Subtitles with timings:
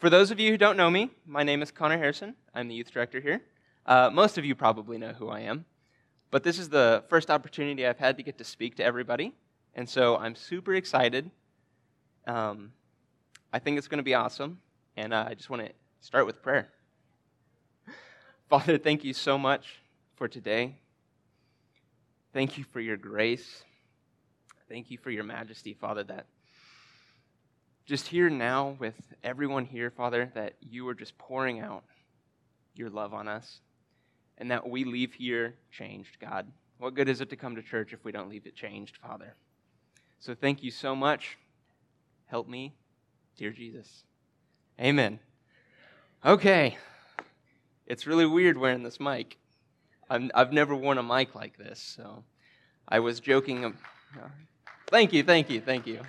[0.00, 2.34] For those of you who don't know me, my name is Connor Harrison.
[2.54, 3.42] I'm the youth director here.
[3.84, 5.66] Uh, most of you probably know who I am,
[6.30, 9.34] but this is the first opportunity I've had to get to speak to everybody,
[9.74, 11.30] and so I'm super excited.
[12.26, 12.72] Um,
[13.52, 14.60] I think it's going to be awesome,
[14.96, 16.70] and uh, I just want to start with prayer.
[18.48, 19.82] Father, thank you so much
[20.16, 20.76] for today.
[22.32, 23.64] Thank you for your grace.
[24.66, 26.24] Thank you for your majesty, Father, that
[27.86, 31.84] just here now with everyone here, Father, that you are just pouring out
[32.74, 33.60] your love on us
[34.38, 36.46] and that we leave here changed, God.
[36.78, 39.34] What good is it to come to church if we don't leave it changed, Father?
[40.18, 41.36] So thank you so much.
[42.26, 42.74] Help me,
[43.36, 44.04] dear Jesus.
[44.80, 45.18] Amen.
[46.24, 46.78] Okay.
[47.86, 49.36] It's really weird wearing this mic.
[50.08, 52.24] i have never worn a mic like this, so
[52.88, 53.74] I was joking.
[54.90, 56.00] Thank you, thank you, thank you.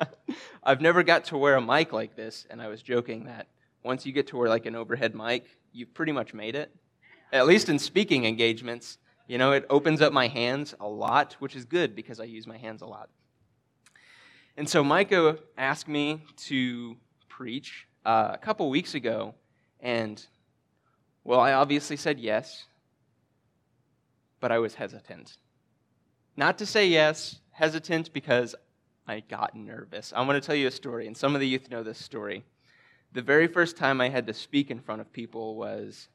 [0.64, 3.48] I've never got to wear a mic like this, and I was joking that
[3.82, 6.74] once you get to wear like an overhead mic, you've pretty much made it.
[7.34, 8.96] At least in speaking engagements,
[9.28, 12.46] you know, it opens up my hands a lot, which is good because I use
[12.46, 13.10] my hands a lot.
[14.56, 16.96] And so Micah asked me to
[17.28, 19.34] preach uh, a couple weeks ago,
[19.80, 20.24] and
[21.24, 22.64] well, I obviously said yes,
[24.40, 25.36] but I was hesitant.
[26.38, 28.54] Not to say yes, hesitant because
[29.06, 30.12] I got nervous.
[30.14, 32.44] I want to tell you a story, and some of the youth know this story.
[33.12, 36.08] The very first time I had to speak in front of people was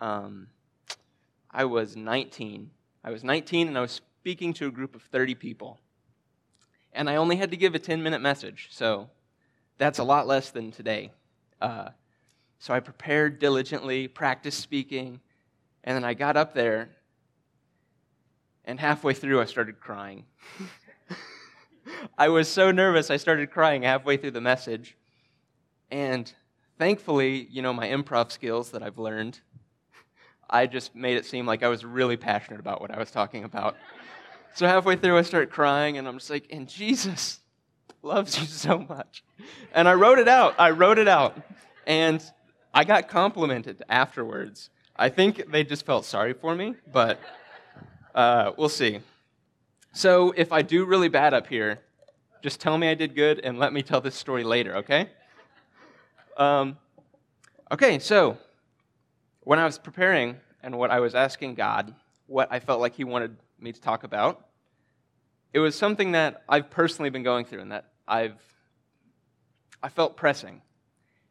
[0.00, 0.48] um,
[1.50, 2.70] I was 19.
[3.04, 5.78] I was 19 and I was speaking to a group of 30 people.
[6.92, 9.08] And I only had to give a 10 minute message, so
[9.78, 11.10] that's a lot less than today.
[11.60, 11.88] Uh,
[12.58, 15.20] so I prepared diligently, practiced speaking,
[15.84, 16.90] and then I got up there,
[18.64, 20.24] and halfway through I started crying.
[22.18, 24.96] I was so nervous, I started crying halfway through the message.
[25.90, 26.32] And
[26.78, 29.40] thankfully, you know, my improv skills that I've learned,
[30.48, 33.44] I just made it seem like I was really passionate about what I was talking
[33.44, 33.76] about.
[34.54, 37.40] So halfway through, I start crying, and I'm just like, and Jesus
[38.02, 39.24] loves you so much.
[39.74, 40.54] And I wrote it out.
[40.58, 41.40] I wrote it out.
[41.86, 42.22] And
[42.74, 44.70] I got complimented afterwards.
[44.96, 47.18] I think they just felt sorry for me, but
[48.14, 49.00] uh, we'll see.
[49.92, 51.80] So if I do really bad up here,
[52.42, 55.08] just tell me I did good and let me tell this story later, okay?
[56.36, 56.76] Um,
[57.70, 58.36] okay, so
[59.40, 61.94] when I was preparing and what I was asking God,
[62.26, 64.48] what I felt like He wanted me to talk about,
[65.52, 68.40] it was something that I've personally been going through and that I've
[69.82, 70.62] I felt pressing.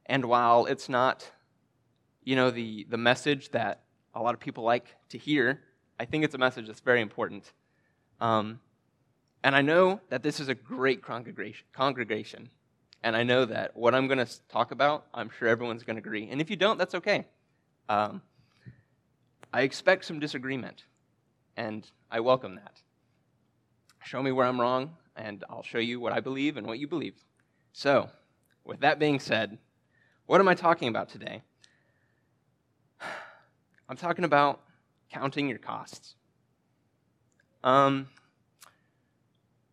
[0.06, 1.30] And while it's not,
[2.24, 3.84] you know, the, the message that
[4.14, 5.62] a lot of people like to hear,
[6.00, 7.52] I think it's a message that's very important.
[8.20, 8.60] Um,
[9.44, 12.50] and I know that this is a great congregation, congregation.
[13.03, 16.02] And I know that what I'm going to talk about, I'm sure everyone's going to
[16.02, 16.29] agree.
[16.29, 17.25] And if you don't, that's okay.
[17.90, 18.22] Um,
[19.51, 20.85] I expect some disagreement,
[21.57, 22.81] and I welcome that.
[24.03, 26.88] Show me where I'm wrong, and I'll show you what I believe and what you
[26.88, 27.16] believe.
[27.74, 28.09] So,
[28.63, 29.57] with that being said,
[30.28, 31.41] what am I talking about today?
[33.90, 34.62] I'm talking about
[35.12, 36.16] counting your costs.
[37.63, 38.07] Um,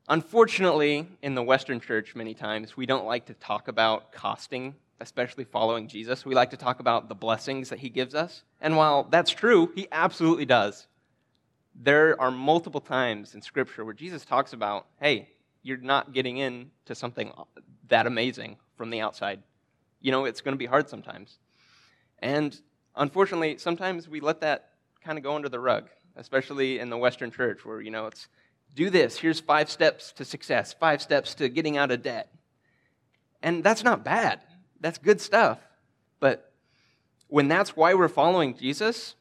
[0.08, 5.44] unfortunately, in the Western church, many times, we don't like to talk about costing, especially
[5.44, 6.24] following Jesus.
[6.24, 8.42] We like to talk about the blessings that he gives us.
[8.60, 10.86] And while that's true, he absolutely does.
[11.74, 15.28] There are multiple times in Scripture where Jesus talks about, hey,
[15.62, 17.32] you're not getting in to something
[17.88, 19.42] that amazing from the outside.
[20.00, 21.38] You know, it's going to be hard sometimes.
[22.20, 22.58] And
[22.96, 24.70] unfortunately, sometimes we let that
[25.04, 25.88] kind of go under the rug
[26.19, 28.28] especially in the Western church, where, you know, it's
[28.74, 32.32] do this, here's five steps to success, five steps to getting out of debt.
[33.42, 34.40] And that's not bad,
[34.80, 35.58] that's good stuff.
[36.20, 36.52] But
[37.28, 39.14] when that's why we're following Jesus,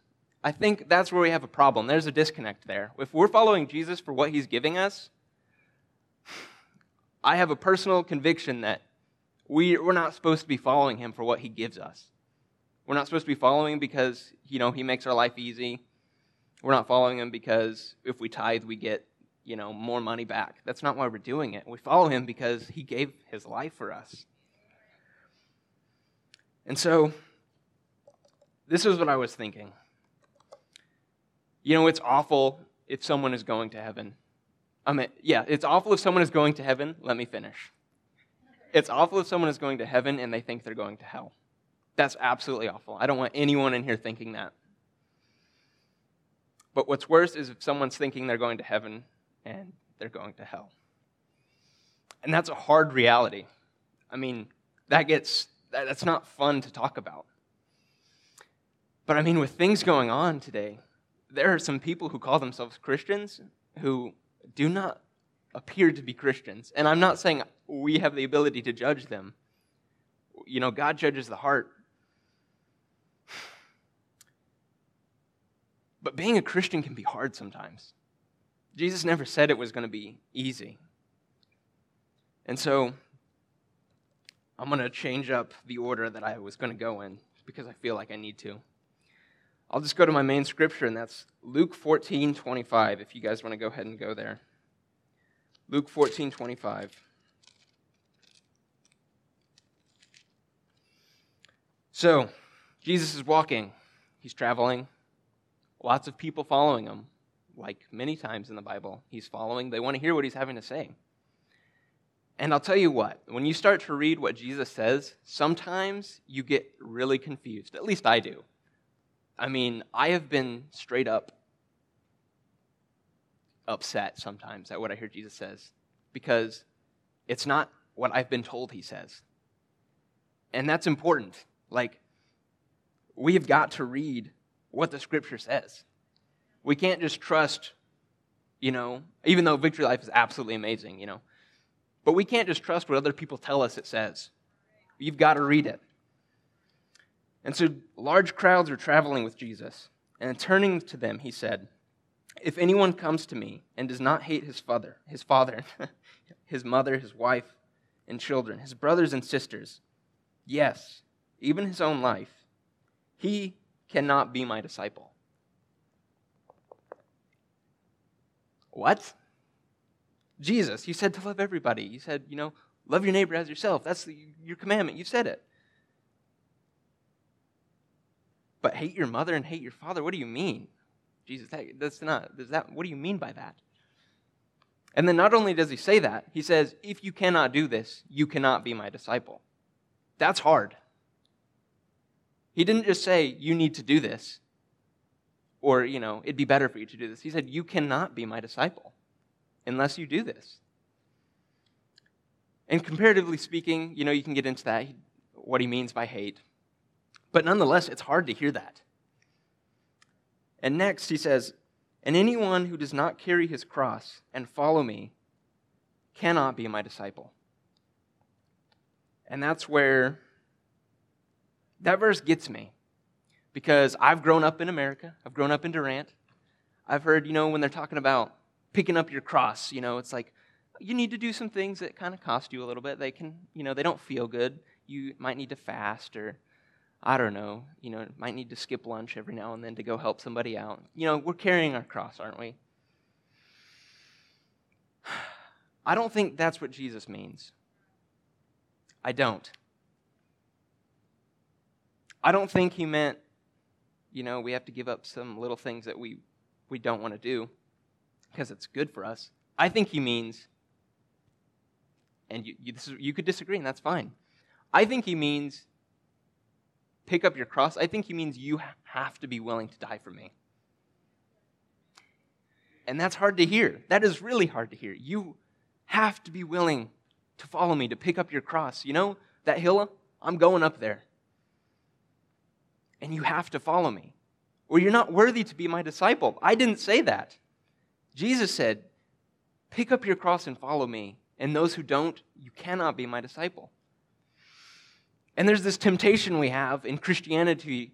[0.44, 1.88] I think that's where we have a problem.
[1.88, 2.92] There's a disconnect there.
[2.98, 5.10] If we're following Jesus for what he's giving us,
[7.24, 8.82] I have a personal conviction that
[9.48, 12.06] we, we're not supposed to be following him for what he gives us.
[12.86, 15.82] We're not supposed to be following because, you know, he makes our life easy.
[16.64, 19.06] We're not following him because if we tithe, we get,
[19.48, 20.58] you know, more money back.
[20.66, 21.64] That's not why we're doing it.
[21.66, 24.26] We follow him because he gave his life for us.
[26.66, 27.14] And so,
[28.68, 29.72] this is what I was thinking.
[31.64, 32.60] You know, it's awful
[32.90, 34.16] if someone is going to heaven.
[34.86, 36.96] I mean, yeah, it's awful if someone is going to heaven.
[37.02, 37.72] Let me finish.
[38.74, 41.32] It's awful if someone is going to heaven and they think they're going to hell.
[41.96, 42.98] That's absolutely awful.
[43.00, 44.52] I don't want anyone in here thinking that.
[46.76, 49.06] But what's worse is if someone's thinking they're going to heaven
[49.48, 50.72] and they're going to hell.
[52.24, 53.46] And that's a hard reality.
[54.12, 54.48] I mean,
[54.90, 57.26] that gets that's not fun to talk about.
[59.06, 60.80] But I mean, with things going on today,
[61.30, 63.40] there are some people who call themselves Christians
[63.80, 64.14] who
[64.56, 65.02] do not
[65.54, 66.74] appear to be Christians.
[66.76, 69.34] And I'm not saying we have the ability to judge them.
[70.46, 71.72] You know, God judges the heart.
[76.00, 77.92] But being a Christian can be hard sometimes.
[78.78, 80.78] Jesus never said it was going to be easy.
[82.46, 82.94] And so
[84.60, 87.66] I'm going to change up the order that I was going to go in because
[87.66, 88.60] I feel like I need to.
[89.72, 93.44] I'll just go to my main scripture, and that's Luke 14 25, if you guys
[93.44, 94.40] want to go ahead and go there.
[95.68, 96.92] Luke 14 25.
[101.92, 102.30] So,
[102.82, 103.72] Jesus is walking,
[104.20, 104.88] he's traveling,
[105.84, 107.08] lots of people following him,
[107.58, 109.04] like many times in the Bible.
[109.10, 110.92] He's following, they want to hear what he's having to say.
[112.40, 116.44] And I'll tell you what, when you start to read what Jesus says, sometimes you
[116.44, 117.76] get really confused.
[117.76, 118.44] At least I do.
[119.40, 121.32] I mean, I have been straight up
[123.68, 125.72] upset sometimes at what I hear Jesus says
[126.14, 126.64] because
[127.28, 129.22] it's not what I've been told he says.
[130.54, 131.34] And that's important.
[131.70, 132.00] Like,
[133.16, 134.32] we have got to read
[134.72, 135.84] what the scripture says.
[136.68, 137.72] We can't just trust,
[138.60, 141.22] you know, even though Victory Life is absolutely amazing, you know,
[142.04, 144.32] but we can't just trust what other people tell us it says.
[144.98, 145.80] You've got to read it.
[147.46, 149.88] And so large crowds are traveling with Jesus.
[150.20, 151.70] And turning to them, he said,
[152.42, 155.64] If anyone comes to me and does not hate his father, his father,
[156.44, 157.56] his mother, his wife,
[158.10, 159.80] and children, his brothers and sisters,
[160.46, 161.02] yes,
[161.40, 162.34] even his own life,
[163.16, 163.56] he
[163.88, 165.07] cannot be my disciple.
[168.78, 169.12] What?
[170.40, 171.82] Jesus, you said to love everybody.
[171.82, 172.54] You said, you know,
[172.88, 173.84] love your neighbor as yourself.
[173.84, 175.00] That's the, your commandment.
[175.00, 175.42] You said it.
[178.62, 180.04] But hate your mother and hate your father.
[180.04, 180.68] What do you mean?
[181.26, 183.56] Jesus, that, that's not, does that, what do you mean by that?
[184.94, 188.04] And then not only does he say that, he says, if you cannot do this,
[188.12, 189.42] you cannot be my disciple.
[190.20, 190.78] That's hard.
[192.54, 194.40] He didn't just say, you need to do this,
[195.62, 197.22] or, you know, it'd be better for you to do this.
[197.22, 198.94] He said, you cannot be my disciple
[199.66, 200.60] unless you do this.
[202.68, 204.88] And comparatively speaking, you know, you can get into that,
[205.34, 206.42] what he means by hate.
[207.32, 208.82] But nonetheless, it's hard to hear that.
[210.62, 211.54] And next, he says,
[212.04, 215.14] And anyone who does not carry his cross and follow me
[216.14, 217.32] cannot be my disciple.
[219.28, 220.20] And that's where
[221.82, 222.72] that verse gets me.
[223.58, 226.14] Because I've grown up in America, I've grown up in Durant.
[226.88, 228.36] I've heard, you know, when they're talking about
[228.72, 230.32] picking up your cross, you know, it's like
[230.80, 233.00] you need to do some things that kind of cost you a little bit.
[233.00, 234.60] They can, you know, they don't feel good.
[234.86, 236.38] You might need to fast or
[237.02, 239.82] I don't know, you know, might need to skip lunch every now and then to
[239.82, 240.84] go help somebody out.
[240.94, 242.54] You know, we're carrying our cross, aren't we?
[245.84, 247.54] I don't think that's what Jesus means.
[249.04, 249.50] I don't.
[252.24, 253.18] I don't think he meant,
[254.12, 256.18] you know, we have to give up some little things that we,
[256.70, 257.50] we don't want to do
[258.32, 259.32] because it's good for us.
[259.58, 260.48] I think he means,
[262.30, 264.12] and you, you, is, you could disagree, and that's fine.
[264.74, 265.64] I think he means
[267.06, 267.78] pick up your cross.
[267.78, 270.32] I think he means you have to be willing to die for me.
[272.86, 273.82] And that's hard to hear.
[273.90, 274.94] That is really hard to hear.
[274.94, 275.36] You
[275.86, 276.90] have to be willing
[277.38, 278.86] to follow me, to pick up your cross.
[278.86, 279.92] You know, that hill,
[280.22, 281.04] I'm going up there.
[283.02, 284.14] And you have to follow me,
[284.68, 286.40] or you're not worthy to be my disciple.
[286.42, 287.38] I didn't say that.
[288.16, 288.84] Jesus said,
[289.70, 291.18] Pick up your cross and follow me.
[291.40, 293.70] And those who don't, you cannot be my disciple.
[295.36, 297.94] And there's this temptation we have in Christianity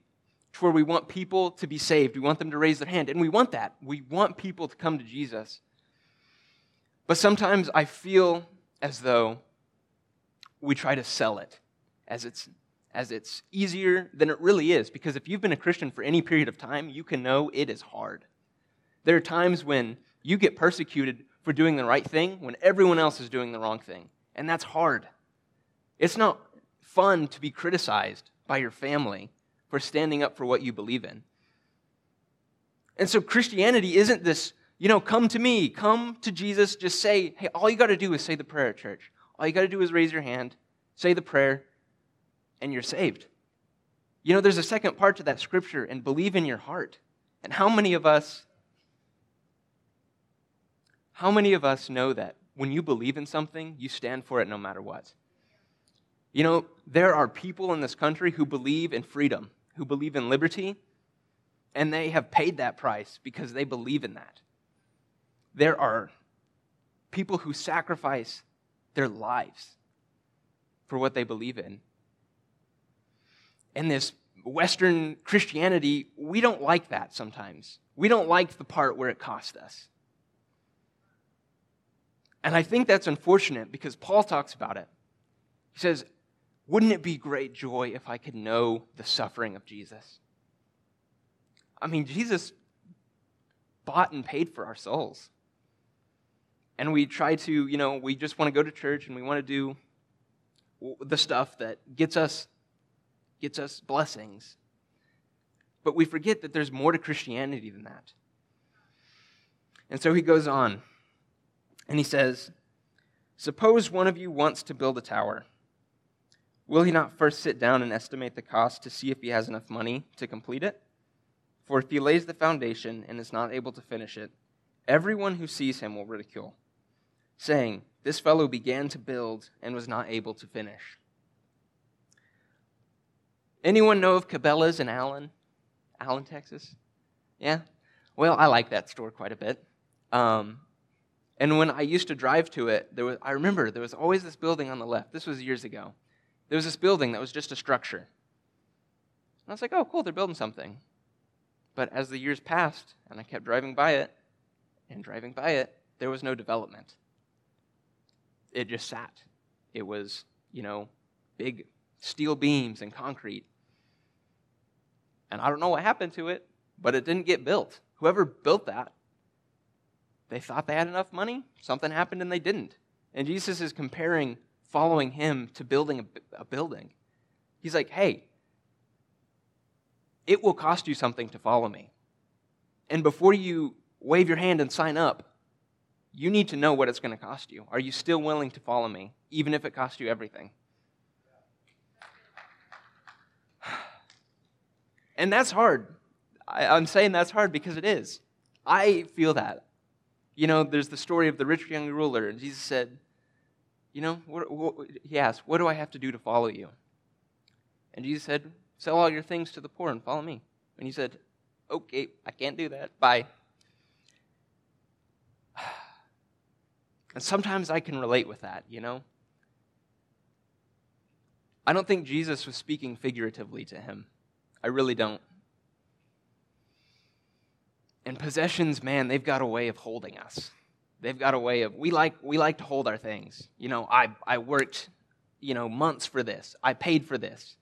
[0.53, 2.15] to where we want people to be saved.
[2.15, 3.10] We want them to raise their hand.
[3.10, 3.75] And we want that.
[3.83, 5.60] We want people to come to Jesus.
[7.05, 8.48] But sometimes I feel
[8.81, 9.39] as though
[10.62, 11.60] we try to sell it
[12.07, 12.48] as it's,
[12.93, 14.89] as it's easier than it really is.
[14.89, 17.69] Because if you've been a Christian for any period of time, you can know it
[17.69, 18.25] is hard.
[19.03, 23.19] There are times when you get persecuted for doing the right thing when everyone else
[23.19, 24.09] is doing the wrong thing.
[24.35, 25.07] And that's hard.
[26.00, 26.39] It's not
[26.81, 29.31] fun to be criticized by your family
[29.69, 31.23] for standing up for what you believe in.
[32.97, 37.33] And so Christianity isn't this, you know, come to me, come to Jesus, just say,
[37.38, 39.12] hey, all you got to do is say the prayer at church.
[39.39, 40.55] All you got to do is raise your hand,
[40.95, 41.63] say the prayer,
[42.63, 43.27] and you're saved.
[44.24, 46.98] You know, there's a second part to that scripture, and believe in your heart.
[47.43, 48.46] And how many of us,
[51.12, 54.48] how many of us know that when you believe in something, you stand for it
[54.48, 55.13] no matter what?
[56.32, 60.29] You know, there are people in this country who believe in freedom, who believe in
[60.29, 60.77] liberty,
[61.75, 64.39] and they have paid that price because they believe in that.
[65.53, 66.10] There are
[67.12, 68.41] people who sacrifice
[68.93, 69.75] their lives
[70.88, 71.82] for what they believe in.
[73.75, 74.13] And this
[74.43, 77.79] Western Christianity, we don't like that sometimes.
[77.95, 79.87] We don't like the part where it cost us.
[82.43, 84.87] And I think that's unfortunate because Paul talks about it.
[85.71, 86.05] He says,
[86.67, 90.19] Wouldn't it be great joy if I could know the suffering of Jesus?
[91.81, 92.51] I mean, Jesus
[93.85, 95.29] bought and paid for our souls.
[96.77, 99.21] And we try to, you know, we just want to go to church and we
[99.21, 99.77] want to do
[100.99, 102.47] the stuff that gets us
[103.43, 104.55] gets us blessings.
[105.83, 108.13] But we forget that there's more to Christianity than that.
[109.89, 110.81] And so he goes on
[111.89, 112.51] and he says,
[113.35, 115.43] Suppose one of you wants to build a tower.
[116.67, 119.50] Will he not first sit down and estimate the cost to see if he has
[119.50, 120.81] enough money to complete it?
[121.65, 124.31] For if he lays the foundation and is not able to finish it,
[124.88, 126.55] everyone who sees him will ridicule,
[127.38, 130.97] saying, This fellow began to build and was not able to finish.
[133.63, 135.29] Anyone know of Cabela's in Allen,
[136.00, 136.75] Allen, Texas?
[137.39, 137.62] Yeah?
[138.15, 139.63] Well, I like that store quite a bit.
[140.12, 140.60] Um,
[141.38, 144.24] and when I used to drive to it, there was, I remember there was always
[144.24, 145.12] this building on the left.
[145.12, 145.93] This was years ago.
[146.50, 147.98] There was this building that was just a structure.
[147.98, 150.77] And I was like, oh, cool, they're building something.
[151.75, 154.13] But as the years passed, and I kept driving by it
[154.89, 156.96] and driving by it, there was no development.
[158.51, 159.24] It just sat.
[159.74, 160.89] It was, you know,
[161.38, 161.65] big
[162.00, 163.46] steel beams and concrete.
[165.33, 166.45] And I don't know what happened to it,
[166.79, 167.79] but it didn't get built.
[167.95, 168.93] Whoever built that,
[170.29, 172.77] they thought they had enough money, something happened and they didn't.
[173.15, 174.37] And Jesus is comparing
[174.69, 176.91] following him to building a, a building.
[177.63, 178.25] He's like, hey,
[180.27, 181.89] it will cost you something to follow me.
[182.91, 185.33] And before you wave your hand and sign up,
[186.13, 187.65] you need to know what it's going to cost you.
[187.71, 190.51] Are you still willing to follow me, even if it costs you everything?
[195.15, 195.88] And that's hard.
[196.48, 198.20] I, am saying that's hard because it is.
[198.65, 199.63] I feel that.
[200.36, 202.98] You know, there's the story of the rich young ruler, and Jesus said,
[203.93, 206.70] You know, what, what, he asked, What do I have to do to follow you?
[207.93, 210.41] And Jesus said, Sell all your things to the poor and follow me.
[210.77, 211.17] And he said,
[211.70, 212.98] Okay, I can't do that.
[213.00, 213.25] Bye.
[217.15, 219.03] And sometimes I can relate with that, you know?
[221.67, 224.08] I don't think Jesus was speaking figuratively to him.
[224.63, 225.22] I really don't.
[228.05, 230.51] And possessions, man, they've got a way of holding us.
[231.01, 233.50] They've got a way of we like we like to hold our things.
[233.58, 234.89] You know, I I worked,
[235.41, 236.55] you know, months for this.
[236.63, 237.55] I paid for this.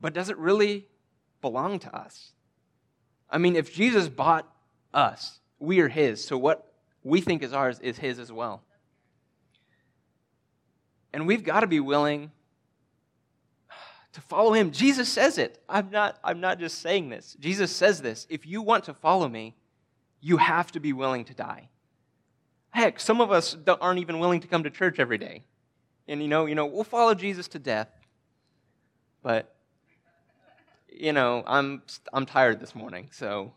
[0.00, 0.86] But does it really
[1.40, 2.32] belong to us?
[3.30, 4.46] I mean, if Jesus bought
[4.92, 6.22] us, we are his.
[6.22, 8.62] So what we think is ours is his as well.
[11.12, 12.32] And we've got to be willing
[14.14, 14.70] to follow him.
[14.70, 15.62] Jesus says it.
[15.68, 17.36] I'm not, I'm not just saying this.
[17.40, 18.26] Jesus says this.
[18.30, 19.56] If you want to follow me,
[20.20, 21.68] you have to be willing to die.
[22.70, 25.44] Heck, some of us aren't even willing to come to church every day.
[26.06, 27.88] And you know, you know, we'll follow Jesus to death.
[29.22, 29.54] But
[30.88, 33.52] you know, I'm I'm tired this morning, so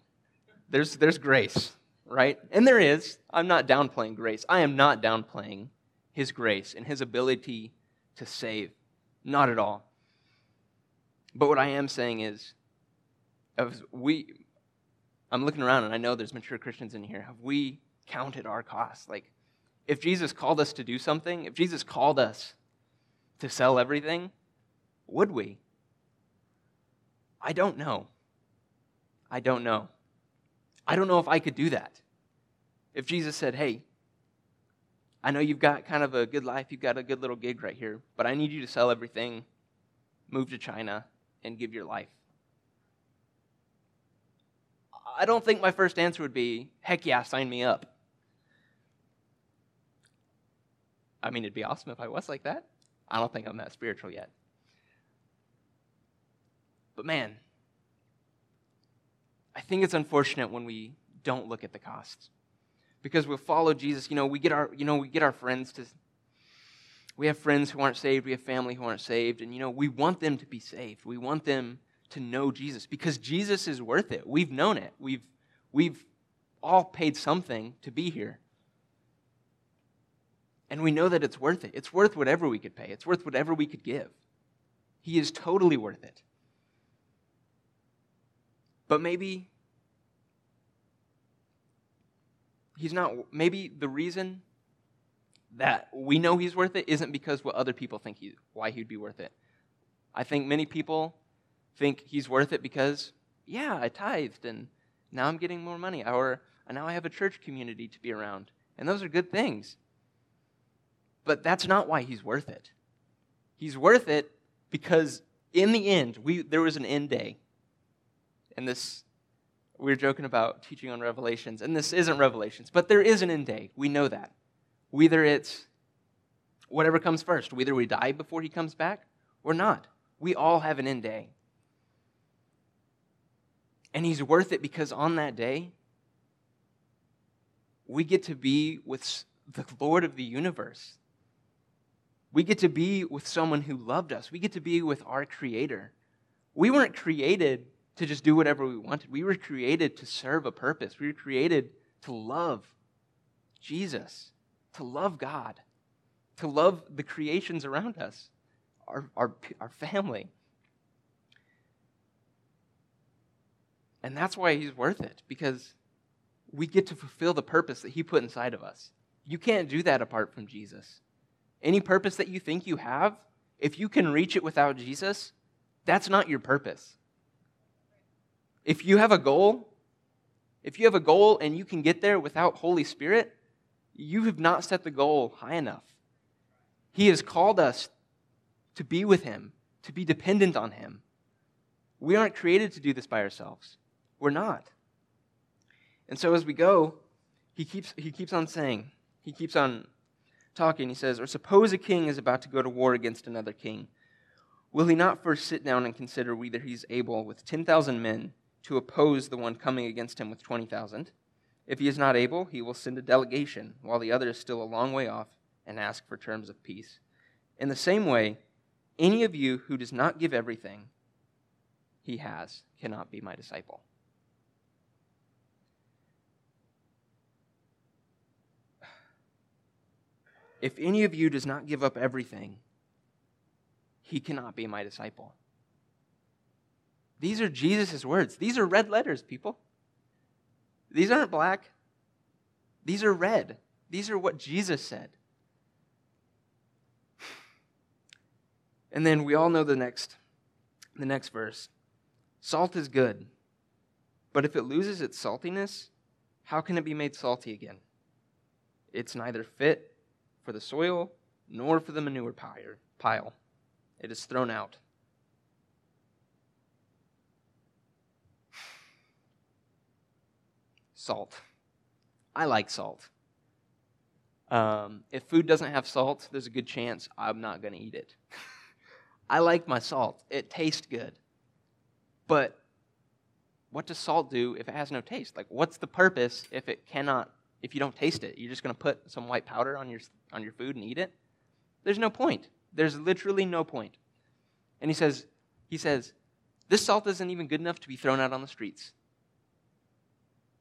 [0.69, 1.73] there's there's grace,
[2.05, 2.39] right?
[2.51, 3.17] And there is.
[3.31, 4.45] I'm not downplaying grace.
[4.47, 5.67] I am not downplaying
[6.13, 7.73] his grace and his ability
[8.15, 8.71] to save.
[9.23, 9.86] Not at all.
[11.37, 12.53] But what I am saying is,
[13.59, 14.33] have we,
[15.31, 17.21] I'm looking around and I know there's mature Christians in here.
[17.21, 19.07] Have we counted our costs?
[19.07, 19.31] Like,
[19.87, 22.55] if Jesus called us to do something, if Jesus called us
[23.37, 24.31] to sell everything,
[25.05, 25.59] would we?
[27.39, 28.07] I don't know.
[29.29, 29.89] I don't know.
[30.87, 32.01] I don't know if I could do that.
[32.95, 33.83] If Jesus said, hey,
[35.23, 37.61] I know you've got kind of a good life, you've got a good little gig
[37.61, 39.45] right here, but I need you to sell everything,
[40.31, 41.05] move to China,
[41.47, 42.09] and give your life?
[45.19, 47.85] I don't think my first answer would be, heck yeah, sign me up.
[51.23, 52.65] I mean, it'd be awesome if I was like that.
[53.09, 54.29] I don't think I'm that spiritual yet.
[56.95, 57.37] But man,
[59.55, 62.29] I think it's unfortunate when we don't look at the costs.
[63.01, 65.71] Because we'll follow Jesus, you know, we get our, you know, we get our friends
[65.73, 65.85] to
[67.17, 69.71] we have friends who aren't saved, we have family who aren't saved, and you know,
[69.71, 71.03] we want them to be saved.
[71.03, 71.79] We want them
[72.11, 74.25] to know Jesus because Jesus is worth it.
[74.25, 74.93] We've known it.
[74.99, 75.23] We've
[75.71, 76.05] we've
[76.61, 78.39] all paid something to be here.
[80.69, 81.71] And we know that it's worth it.
[81.73, 84.09] It's worth whatever we could pay, it's worth whatever we could give.
[85.01, 86.21] He is totally worth it.
[88.87, 89.49] But maybe
[92.77, 94.41] he's not, maybe the reason
[95.57, 98.87] that we know he's worth it isn't because what other people think he, why he'd
[98.87, 99.31] be worth it.
[100.13, 101.15] I think many people
[101.77, 103.11] think he's worth it because,
[103.45, 104.67] yeah, I tithed and
[105.11, 108.51] now I'm getting more money, or now I have a church community to be around.
[108.77, 109.77] And those are good things.
[111.25, 112.71] But that's not why he's worth it.
[113.55, 114.31] He's worth it
[114.69, 115.21] because
[115.53, 117.37] in the end, we, there was an end day.
[118.57, 119.03] And this,
[119.77, 123.31] we were joking about teaching on Revelations, and this isn't Revelations, but there is an
[123.31, 123.71] end day.
[123.75, 124.31] We know that.
[124.89, 125.65] Whether it's
[126.69, 129.05] whatever comes first, whether we die before he comes back
[129.43, 129.87] or not,
[130.19, 131.29] we all have an end day.
[133.93, 135.71] And he's worth it because on that day,
[137.87, 140.93] we get to be with the Lord of the universe.
[142.33, 144.31] We get to be with someone who loved us.
[144.31, 145.93] We get to be with our Creator.
[146.53, 147.65] We weren't created
[147.95, 149.09] to just do whatever we wanted.
[149.09, 150.99] We were created to serve a purpose.
[150.99, 151.71] We were created
[152.03, 152.67] to love
[153.59, 154.31] Jesus,
[154.77, 155.59] to love God,
[156.37, 158.29] to love the creations around us,
[158.87, 160.27] our, our, our family.
[164.01, 165.73] And that's why he's worth it, because
[166.51, 168.91] we get to fulfill the purpose that he put inside of us.
[169.25, 171.01] You can't do that apart from Jesus.
[171.61, 173.17] Any purpose that you think you have,
[173.59, 175.33] if you can reach it without Jesus,
[175.85, 176.95] that's not your purpose.
[178.63, 179.73] If you have a goal,
[180.63, 183.33] if you have a goal and you can get there without Holy Spirit,
[183.97, 185.83] you have not set the goal high enough.
[186.91, 187.89] He has called us
[188.75, 191.01] to be with Him, to be dependent on Him.
[191.99, 193.77] We aren't created to do this by ourselves.
[194.19, 194.69] We're not.
[196.07, 196.95] And so as we go,
[197.53, 198.91] he keeps, he keeps on saying,
[199.23, 199.87] he keeps on
[200.55, 200.89] talking.
[200.89, 203.87] He says, Or suppose a king is about to go to war against another king.
[204.71, 208.77] Will he not first sit down and consider whether he's able with 10,000 men to
[208.77, 211.11] oppose the one coming against him with 20,000?
[211.67, 214.63] If he is not able, he will send a delegation while the other is still
[214.63, 215.27] a long way off
[215.65, 216.99] and ask for terms of peace.
[217.59, 218.37] In the same way,
[218.97, 220.89] any of you who does not give everything
[222.01, 223.81] he has cannot be my disciple.
[230.61, 232.57] If any of you does not give up everything,
[234.01, 235.35] he cannot be my disciple.
[237.19, 238.37] These are Jesus' words.
[238.37, 239.59] These are red letters, people.
[240.91, 241.69] These aren't black.
[242.85, 243.57] These are red.
[243.89, 245.09] These are what Jesus said.
[248.91, 250.15] And then we all know the next
[250.95, 251.69] the next verse.
[252.41, 253.27] Salt is good,
[254.33, 255.89] but if it loses its saltiness,
[256.43, 257.77] how can it be made salty again?
[258.93, 259.93] It's neither fit
[260.43, 261.11] for the soil
[261.49, 262.33] nor for the manure
[262.97, 263.33] pile.
[263.99, 264.77] It is thrown out.
[271.07, 271.39] Salt.
[272.35, 273.07] I like salt.
[274.51, 277.95] Um, if food doesn't have salt, there's a good chance I'm not going to eat
[277.95, 278.13] it.
[279.29, 281.13] I like my salt, it tastes good.
[282.27, 282.59] But
[283.69, 285.37] what does salt do if it has no taste?
[285.37, 288.37] Like, what's the purpose if it cannot if you don't taste it?
[288.37, 290.01] You're just going to put some white powder on your,
[290.33, 291.13] on your food and eat it?
[291.85, 292.49] There's no point.
[292.73, 293.95] There's literally no point.
[294.81, 295.25] And he says,
[295.69, 296.11] he says,
[296.67, 298.91] this salt isn't even good enough to be thrown out on the streets.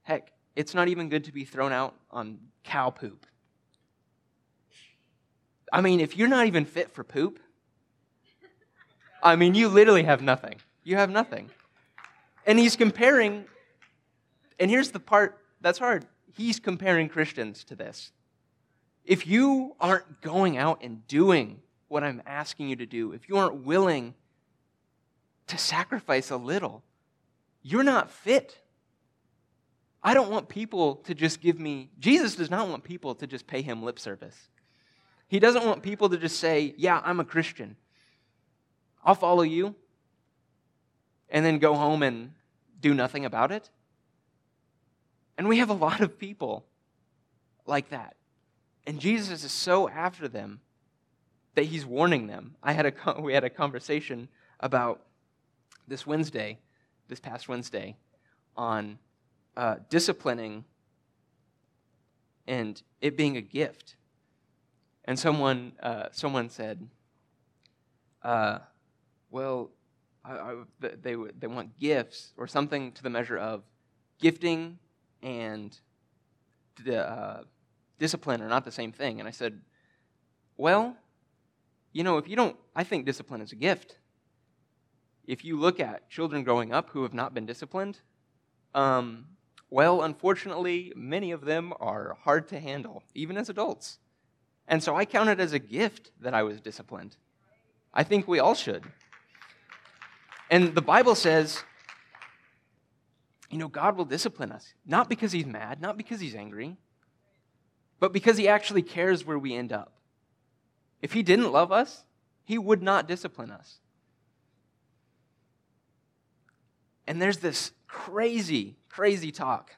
[0.03, 3.27] Heck, it's not even good to be thrown out on cow poop.
[5.71, 7.39] I mean, if you're not even fit for poop,
[9.21, 10.55] I mean, you literally have nothing.
[10.83, 11.51] You have nothing.
[12.47, 13.45] And he's comparing,
[14.59, 18.11] and here's the part that's hard he's comparing Christians to this.
[19.05, 23.37] If you aren't going out and doing what I'm asking you to do, if you
[23.37, 24.15] aren't willing
[25.45, 26.83] to sacrifice a little,
[27.61, 28.57] you're not fit.
[30.03, 33.47] I don't want people to just give me, Jesus does not want people to just
[33.47, 34.49] pay him lip service.
[35.27, 37.75] He doesn't want people to just say, Yeah, I'm a Christian.
[39.03, 39.75] I'll follow you,
[41.29, 42.31] and then go home and
[42.79, 43.69] do nothing about it.
[45.37, 46.65] And we have a lot of people
[47.65, 48.15] like that.
[48.85, 50.61] And Jesus is so after them
[51.55, 52.55] that he's warning them.
[52.63, 54.29] I had a we had a conversation
[54.59, 55.01] about
[55.87, 56.59] this Wednesday,
[57.07, 57.95] this past Wednesday,
[58.55, 58.99] on
[59.57, 60.63] uh, disciplining
[62.47, 63.95] and it being a gift.
[65.03, 66.87] And someone uh, someone said,
[68.23, 68.59] uh,
[69.29, 69.71] "Well,
[70.23, 73.63] I, I, they they want gifts or something to the measure of
[74.19, 74.79] gifting
[75.23, 75.77] and
[76.91, 77.41] uh,
[77.99, 79.19] discipline are not the same thing.
[79.19, 79.61] And I said,
[80.57, 80.95] Well,
[81.93, 83.97] you know, if you don't, I think discipline is a gift.
[85.25, 87.99] If you look at children growing up who have not been disciplined,
[88.73, 89.25] um,
[89.69, 93.99] well, unfortunately, many of them are hard to handle, even as adults.
[94.67, 97.15] And so I count it as a gift that I was disciplined.
[97.93, 98.83] I think we all should.
[100.49, 101.63] And the Bible says,
[103.49, 106.77] you know, God will discipline us, not because he's mad, not because he's angry,
[107.99, 109.93] but because he actually cares where we end up.
[111.01, 112.03] If he didn't love us,
[112.43, 113.79] he would not discipline us.
[117.07, 119.71] And there's this crazy, crazy talk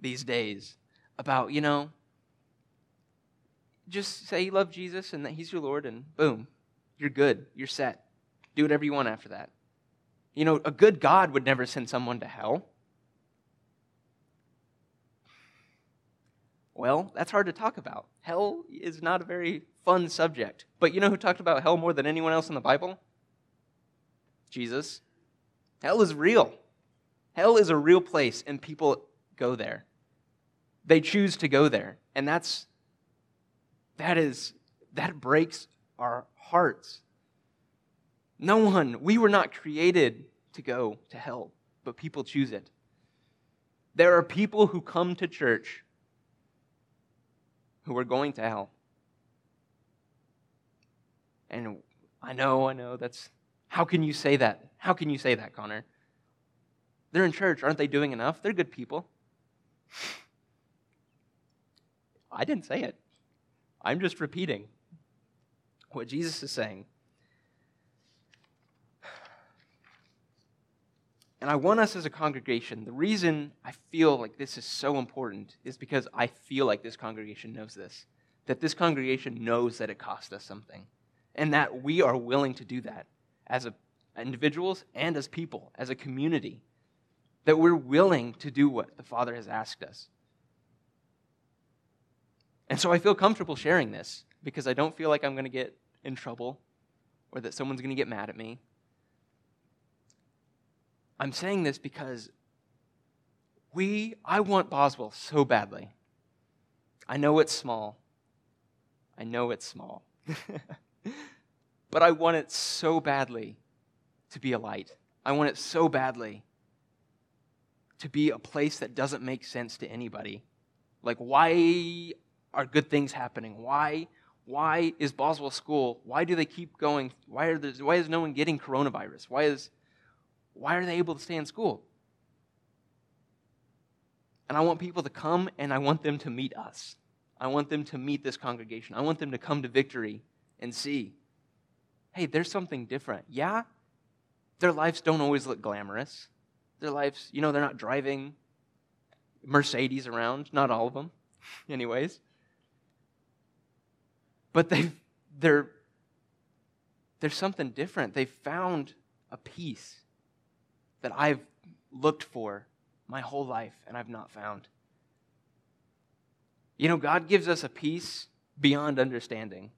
[0.00, 0.76] these days
[1.18, 1.90] about, you know,
[3.88, 6.46] just say you love Jesus and that he's your Lord, and boom,
[6.98, 7.46] you're good.
[7.54, 8.04] You're set.
[8.54, 9.50] Do whatever you want after that.
[10.34, 12.66] You know, a good God would never send someone to hell.
[16.74, 18.06] Well, that's hard to talk about.
[18.22, 20.64] Hell is not a very fun subject.
[20.80, 22.98] But you know who talked about hell more than anyone else in the Bible?
[24.50, 25.00] Jesus.
[25.82, 26.52] Hell is real.
[27.32, 29.04] Hell is a real place, and people
[29.36, 29.84] go there.
[30.84, 31.98] They choose to go there.
[32.14, 32.66] And that's
[33.96, 34.52] that is
[34.94, 35.68] that breaks
[35.98, 37.00] our hearts.
[38.38, 41.52] No one, we were not created to go to hell,
[41.84, 42.68] but people choose it.
[43.94, 45.84] There are people who come to church
[47.82, 48.70] who are going to hell.
[51.50, 51.78] And
[52.22, 53.28] I know, I know, that's
[53.68, 54.71] how can you say that?
[54.82, 55.84] How can you say that, Connor?
[57.12, 57.62] They're in church.
[57.62, 58.42] Aren't they doing enough?
[58.42, 59.06] They're good people.
[62.32, 62.98] I didn't say it.
[63.80, 64.66] I'm just repeating
[65.90, 66.86] what Jesus is saying.
[71.40, 74.98] And I want us as a congregation, the reason I feel like this is so
[74.98, 78.06] important is because I feel like this congregation knows this.
[78.46, 80.86] That this congregation knows that it cost us something.
[81.36, 83.06] And that we are willing to do that
[83.46, 83.74] as a,
[84.18, 86.62] individuals and as people, as a community.
[87.44, 90.08] That we're willing to do what the Father has asked us.
[92.68, 95.50] And so I feel comfortable sharing this because I don't feel like I'm going to
[95.50, 96.60] get in trouble
[97.32, 98.60] or that someone's going to get mad at me
[101.22, 102.30] I'm saying this because
[103.72, 105.94] we, I want Boswell so badly.
[107.08, 107.96] I know it's small.
[109.16, 110.02] I know it's small.
[111.92, 113.56] but I want it so badly
[114.32, 114.94] to be a light.
[115.24, 116.42] I want it so badly
[118.00, 120.42] to be a place that doesn't make sense to anybody.
[121.02, 122.12] Like, why
[122.52, 123.58] are good things happening?
[123.58, 124.08] Why,
[124.44, 126.00] why is Boswell School?
[126.04, 127.12] Why do they keep going?
[127.26, 129.26] Why, are there, why is no one getting coronavirus?
[129.28, 129.70] Why is
[130.54, 131.82] why are they able to stay in school?
[134.48, 136.96] And I want people to come and I want them to meet us.
[137.40, 138.94] I want them to meet this congregation.
[138.94, 140.22] I want them to come to victory
[140.60, 141.14] and see
[142.14, 143.24] hey, there's something different.
[143.30, 143.62] Yeah,
[144.62, 146.28] their lives don't always look glamorous.
[146.78, 148.34] Their lives, you know, they're not driving
[149.44, 151.10] Mercedes around, not all of them,
[151.68, 152.20] anyways.
[154.52, 154.92] But they
[155.38, 155.68] they're
[157.18, 158.14] there's something different.
[158.14, 158.94] They've found
[159.32, 159.96] a peace
[161.00, 161.40] that I've
[161.90, 162.66] looked for
[163.08, 164.68] my whole life and I've not found.
[166.76, 168.28] You know, God gives us a peace
[168.60, 169.72] beyond understanding.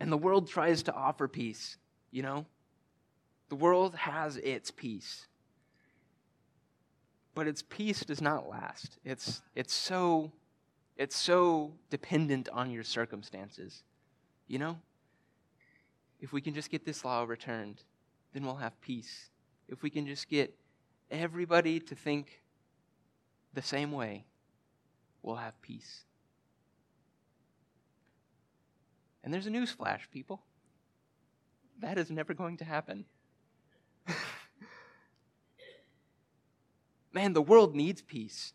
[0.00, 1.76] And the world tries to offer peace,
[2.10, 2.46] you know?
[3.50, 5.26] The world has its peace.
[7.34, 8.98] But its peace does not last.
[9.04, 10.32] It's, it's, so,
[10.96, 13.82] it's so dependent on your circumstances,
[14.48, 14.78] you know?
[16.18, 17.82] If we can just get this law overturned,
[18.32, 19.28] then we'll have peace.
[19.68, 20.54] If we can just get
[21.10, 22.40] everybody to think
[23.52, 24.24] the same way,
[25.22, 26.04] we'll have peace.
[29.22, 30.42] And there's a news flash, people.
[31.80, 33.04] That is never going to happen.
[37.12, 38.52] Man, the world needs peace.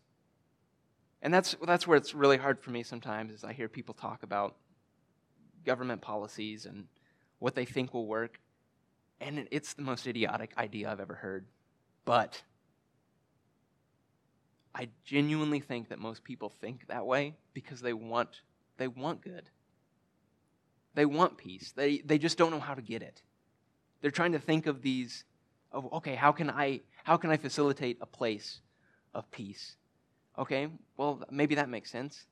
[1.22, 4.22] And that's, that's where it's really hard for me sometimes is I hear people talk
[4.22, 4.56] about
[5.64, 6.86] government policies and
[7.38, 8.40] what they think will work.
[9.20, 11.46] And it's the most idiotic idea I've ever heard.
[12.04, 12.42] But
[14.74, 18.42] I genuinely think that most people think that way because they want
[18.76, 19.48] they want good.
[20.96, 21.72] They want peace.
[21.76, 23.22] They they just don't know how to get it.
[24.00, 25.24] They're trying to think of these
[25.70, 28.60] of okay, how can I how can I facilitate a place
[29.14, 29.76] of peace?
[30.36, 32.26] Okay, well maybe that makes sense.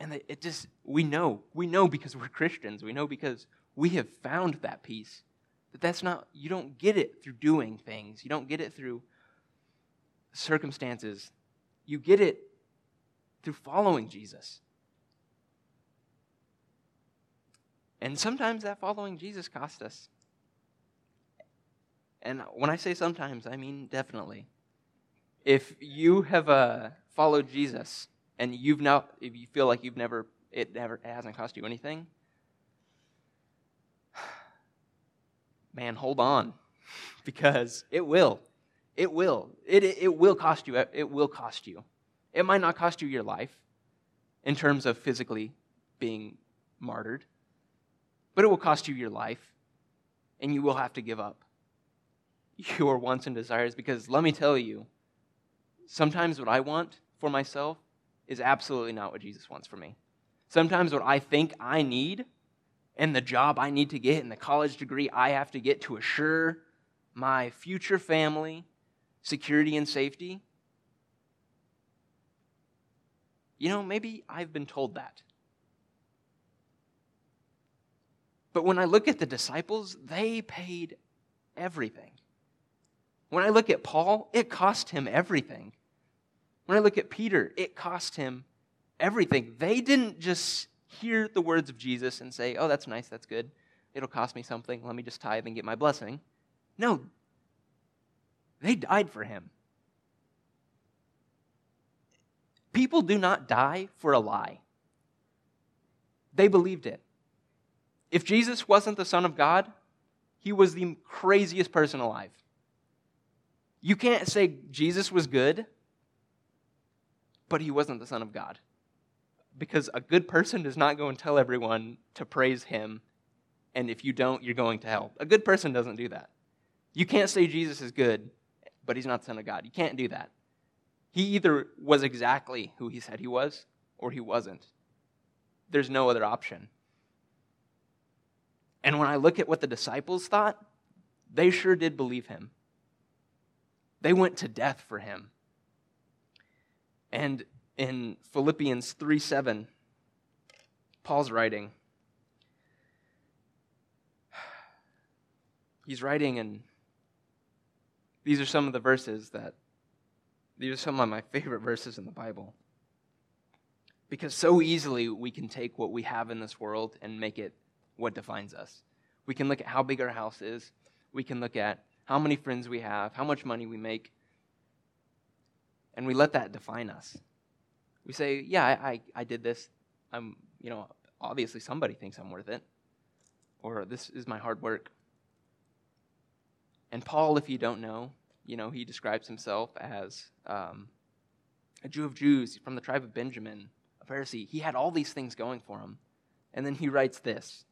[0.00, 1.42] And it just we know.
[1.54, 2.82] We know because we're Christians.
[2.82, 5.22] We know because we have found that peace.
[5.72, 8.24] That that's not, you don't get it through doing things.
[8.24, 9.02] You don't get it through
[10.32, 11.30] circumstances.
[11.86, 12.38] You get it
[13.42, 14.60] through following Jesus.
[18.02, 20.08] And sometimes that following Jesus cost us.
[22.20, 24.48] And when I say sometimes, I mean definitely.
[25.44, 28.08] If you have uh, followed Jesus
[28.40, 31.64] and you've now, if you feel like you've never, it never, it hasn't cost you
[31.64, 32.08] anything,
[35.72, 36.54] man, hold on,
[37.24, 38.40] because it will.
[38.96, 39.50] It will.
[39.64, 40.76] It, it will cost you.
[40.92, 41.84] It will cost you.
[42.32, 43.56] It might not cost you your life
[44.42, 45.52] in terms of physically
[46.00, 46.36] being
[46.80, 47.24] martyred,
[48.34, 49.52] but it will cost you your life,
[50.40, 51.42] and you will have to give up
[52.78, 54.86] your wants and desires because let me tell you,
[55.86, 57.78] sometimes what I want for myself
[58.26, 59.96] is absolutely not what Jesus wants for me.
[60.48, 62.24] Sometimes what I think I need
[62.96, 65.80] and the job I need to get and the college degree I have to get
[65.82, 66.58] to assure
[67.14, 68.64] my future family
[69.22, 70.40] security and safety.
[73.58, 75.22] You know, maybe I've been told that.
[78.52, 80.96] But when I look at the disciples, they paid
[81.56, 82.10] everything.
[83.30, 85.72] When I look at Paul, it cost him everything.
[86.66, 88.44] When I look at Peter, it cost him
[89.00, 89.54] everything.
[89.58, 93.50] They didn't just hear the words of Jesus and say, oh, that's nice, that's good.
[93.94, 94.84] It'll cost me something.
[94.84, 96.20] Let me just tithe and get my blessing.
[96.76, 97.00] No,
[98.60, 99.50] they died for him.
[102.72, 104.60] People do not die for a lie,
[106.34, 107.00] they believed it.
[108.12, 109.66] If Jesus wasn't the Son of God,
[110.38, 112.30] he was the craziest person alive.
[113.80, 115.66] You can't say Jesus was good,
[117.48, 118.60] but he wasn't the Son of God.
[119.58, 123.00] Because a good person does not go and tell everyone to praise him,
[123.74, 125.10] and if you don't, you're going to hell.
[125.18, 126.30] A good person doesn't do that.
[126.94, 128.30] You can't say Jesus is good
[128.84, 129.64] but he's not the Son of God.
[129.64, 130.30] You can't do that.
[131.10, 133.66] He either was exactly who he said he was,
[133.98, 134.66] or he wasn't.
[135.70, 136.68] There's no other option.
[138.84, 140.64] And when I look at what the disciples thought,
[141.32, 142.50] they sure did believe him.
[144.00, 145.30] They went to death for him.
[147.12, 147.44] And
[147.76, 149.68] in Philippians 3 7,
[151.04, 151.70] Paul's writing.
[155.86, 156.62] He's writing and
[158.24, 159.54] these are some of the verses that,
[160.56, 162.54] these are some of my favorite verses in the Bible.
[164.08, 167.54] Because so easily we can take what we have in this world and make it
[167.96, 168.82] what defines us.
[169.26, 170.72] We can look at how big our house is,
[171.12, 174.12] we can look at how many friends we have, how much money we make,
[175.94, 177.16] and we let that define us.
[178.04, 179.68] We say, yeah, I, I, I did this.
[180.12, 180.88] I'm, you know,
[181.20, 182.62] obviously somebody thinks I'm worth it.
[183.62, 184.90] Or this is my hard work.
[186.90, 188.10] And Paul, if you don't know,
[188.44, 190.88] you know, he describes himself as um,
[191.84, 193.68] a Jew of Jews from the tribe of Benjamin,
[194.00, 194.48] a Pharisee.
[194.48, 195.98] He had all these things going for him.
[196.54, 197.64] And then he writes this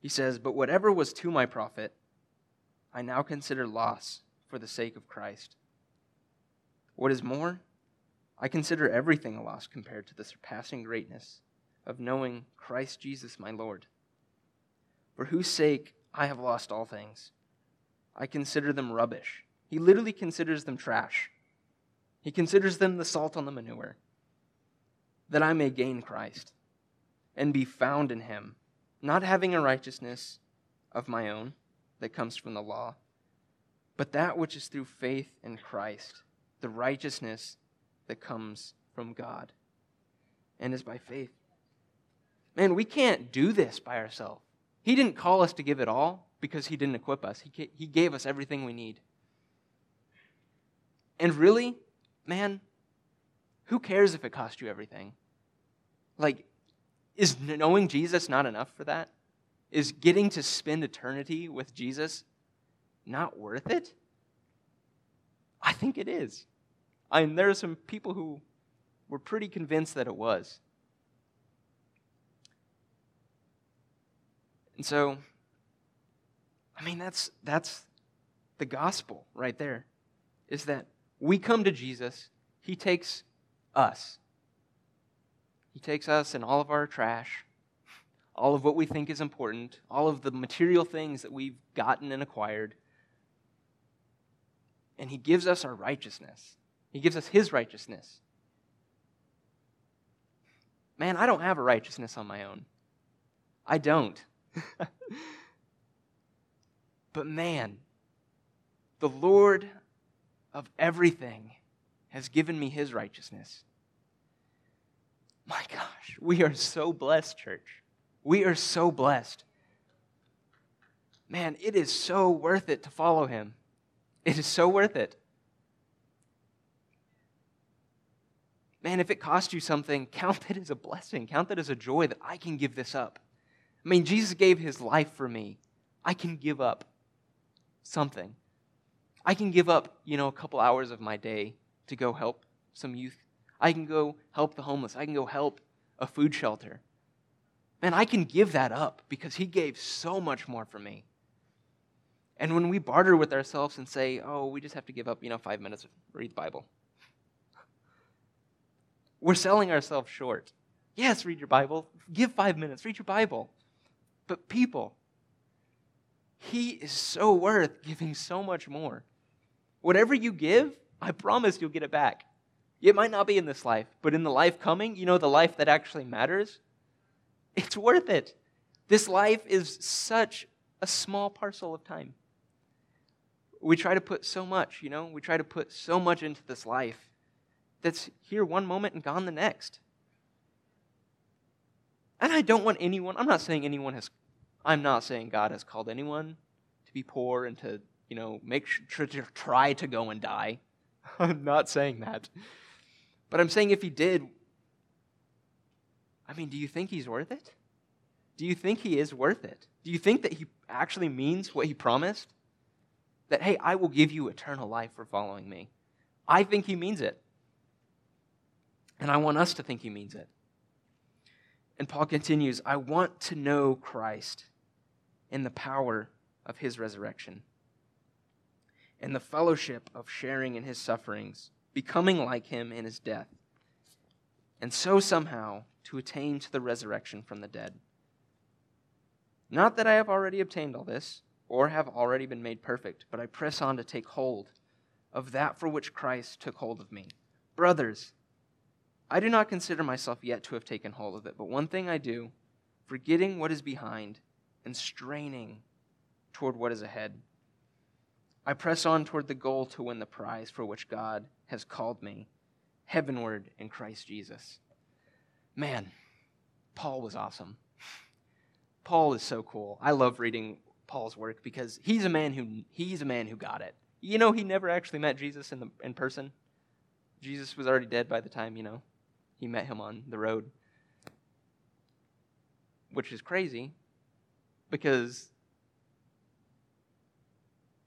[0.00, 1.92] He says, But whatever was to my profit,
[2.92, 5.56] I now consider loss for the sake of Christ.
[6.96, 7.60] What is more,
[8.38, 11.40] I consider everything a loss compared to the surpassing greatness
[11.86, 13.86] of knowing Christ Jesus my Lord,
[15.14, 17.32] for whose sake I have lost all things.
[18.16, 19.44] I consider them rubbish.
[19.66, 21.30] He literally considers them trash.
[22.22, 23.96] He considers them the salt on the manure,
[25.28, 26.52] that I may gain Christ
[27.36, 28.56] and be found in him,
[29.02, 30.38] not having a righteousness
[30.92, 31.54] of my own
[32.00, 32.96] that comes from the law,
[33.96, 36.22] but that which is through faith in Christ,
[36.60, 37.56] the righteousness
[38.06, 39.52] that comes from God
[40.58, 41.30] and is by faith.
[42.56, 44.42] Man, we can't do this by ourselves.
[44.82, 47.40] He didn't call us to give it all because he didn't equip us.
[47.40, 49.00] He, he gave us everything we need.
[51.18, 51.76] And really,
[52.26, 52.60] man,
[53.66, 55.12] who cares if it cost you everything?
[56.18, 56.44] Like,
[57.16, 59.10] is knowing Jesus not enough for that?
[59.70, 62.24] Is getting to spend eternity with Jesus
[63.06, 63.94] not worth it?
[65.62, 66.46] I think it is.
[67.10, 68.40] I mean, there are some people who
[69.08, 70.60] were pretty convinced that it was.
[74.76, 75.18] And so,
[76.78, 77.82] I mean, that's, that's
[78.58, 79.84] the gospel right there,
[80.48, 80.86] is that
[81.18, 82.30] we come to Jesus,
[82.62, 83.24] He takes
[83.74, 84.19] us.
[85.72, 87.44] He takes us and all of our trash,
[88.34, 92.12] all of what we think is important, all of the material things that we've gotten
[92.12, 92.74] and acquired,
[94.98, 96.56] and He gives us our righteousness.
[96.90, 98.18] He gives us His righteousness.
[100.98, 102.66] Man, I don't have a righteousness on my own.
[103.66, 104.22] I don't.
[107.12, 107.78] but man,
[108.98, 109.70] the Lord
[110.52, 111.52] of everything
[112.10, 113.64] has given me his righteousness.
[115.50, 117.82] My gosh, we are so blessed, church.
[118.22, 119.42] We are so blessed.
[121.28, 123.54] Man, it is so worth it to follow him.
[124.24, 125.16] It is so worth it.
[128.80, 131.26] Man, if it cost you something, count it as a blessing.
[131.26, 133.18] Count it as a joy that I can give this up.
[133.84, 135.58] I mean, Jesus gave his life for me.
[136.04, 136.84] I can give up
[137.82, 138.36] something.
[139.26, 141.56] I can give up, you know, a couple hours of my day
[141.88, 143.16] to go help some youth.
[143.60, 144.96] I can go help the homeless.
[144.96, 145.60] I can go help
[145.98, 146.80] a food shelter.
[147.82, 151.04] Man, I can give that up because he gave so much more for me.
[152.36, 155.22] And when we barter with ourselves and say, oh, we just have to give up,
[155.22, 156.64] you know, five minutes, read the Bible,
[159.20, 160.52] we're selling ourselves short.
[160.94, 161.88] Yes, read your Bible.
[162.12, 163.50] Give five minutes, read your Bible.
[164.26, 164.96] But people,
[166.38, 169.04] he is so worth giving so much more.
[169.82, 172.24] Whatever you give, I promise you'll get it back.
[172.80, 175.28] It might not be in this life, but in the life coming, you know, the
[175.28, 176.58] life that actually matters,
[177.54, 178.34] it's worth it.
[178.88, 180.48] This life is such
[180.80, 182.14] a small parcel of time.
[183.60, 186.40] We try to put so much, you know, we try to put so much into
[186.46, 187.10] this life
[187.82, 189.80] that's here one moment and gone the next.
[192.18, 194.10] And I don't want anyone, I'm not saying anyone has
[194.64, 196.36] I'm not saying God has called anyone
[196.86, 200.58] to be poor and to, you know, make sure to try to go and die.
[201.18, 202.28] I'm not saying that.
[203.30, 204.26] But I'm saying if he did,
[206.28, 207.52] I mean, do you think he's worth it?
[208.36, 209.66] Do you think he is worth it?
[209.84, 212.28] Do you think that he actually means what he promised?
[213.28, 215.70] That, hey, I will give you eternal life for following me.
[216.26, 217.20] I think he means it.
[218.98, 220.28] And I want us to think he means it.
[221.78, 224.44] And Paul continues I want to know Christ
[225.30, 226.10] in the power
[226.44, 227.42] of his resurrection
[229.00, 233.28] and the fellowship of sharing in his sufferings, becoming like him in his death,
[234.60, 237.74] and so somehow to attain to the resurrection from the dead.
[239.50, 243.18] Not that I have already obtained all this, or have already been made perfect, but
[243.18, 244.48] I press on to take hold
[245.12, 247.08] of that for which Christ took hold of me.
[247.56, 248.12] Brothers,
[249.10, 251.88] I do not consider myself yet to have taken hold of it, but one thing
[251.88, 252.30] I do,
[252.86, 254.20] forgetting what is behind
[254.64, 255.62] and straining
[256.32, 257.14] toward what is ahead.
[258.46, 262.00] I press on toward the goal to win the prize for which God has called
[262.00, 262.28] me
[262.84, 264.60] heavenward in Christ Jesus.
[265.56, 265.90] Man,
[266.76, 267.56] Paul was awesome.
[268.84, 269.76] Paul is so cool.
[269.82, 273.62] I love reading Paul's work because he's a man who he's a man who got
[273.62, 273.74] it.
[274.00, 276.30] You know, he never actually met Jesus in the in person.
[277.20, 278.80] Jesus was already dead by the time, you know,
[279.36, 280.50] he met him on the road.
[282.92, 283.72] Which is crazy
[284.70, 285.30] because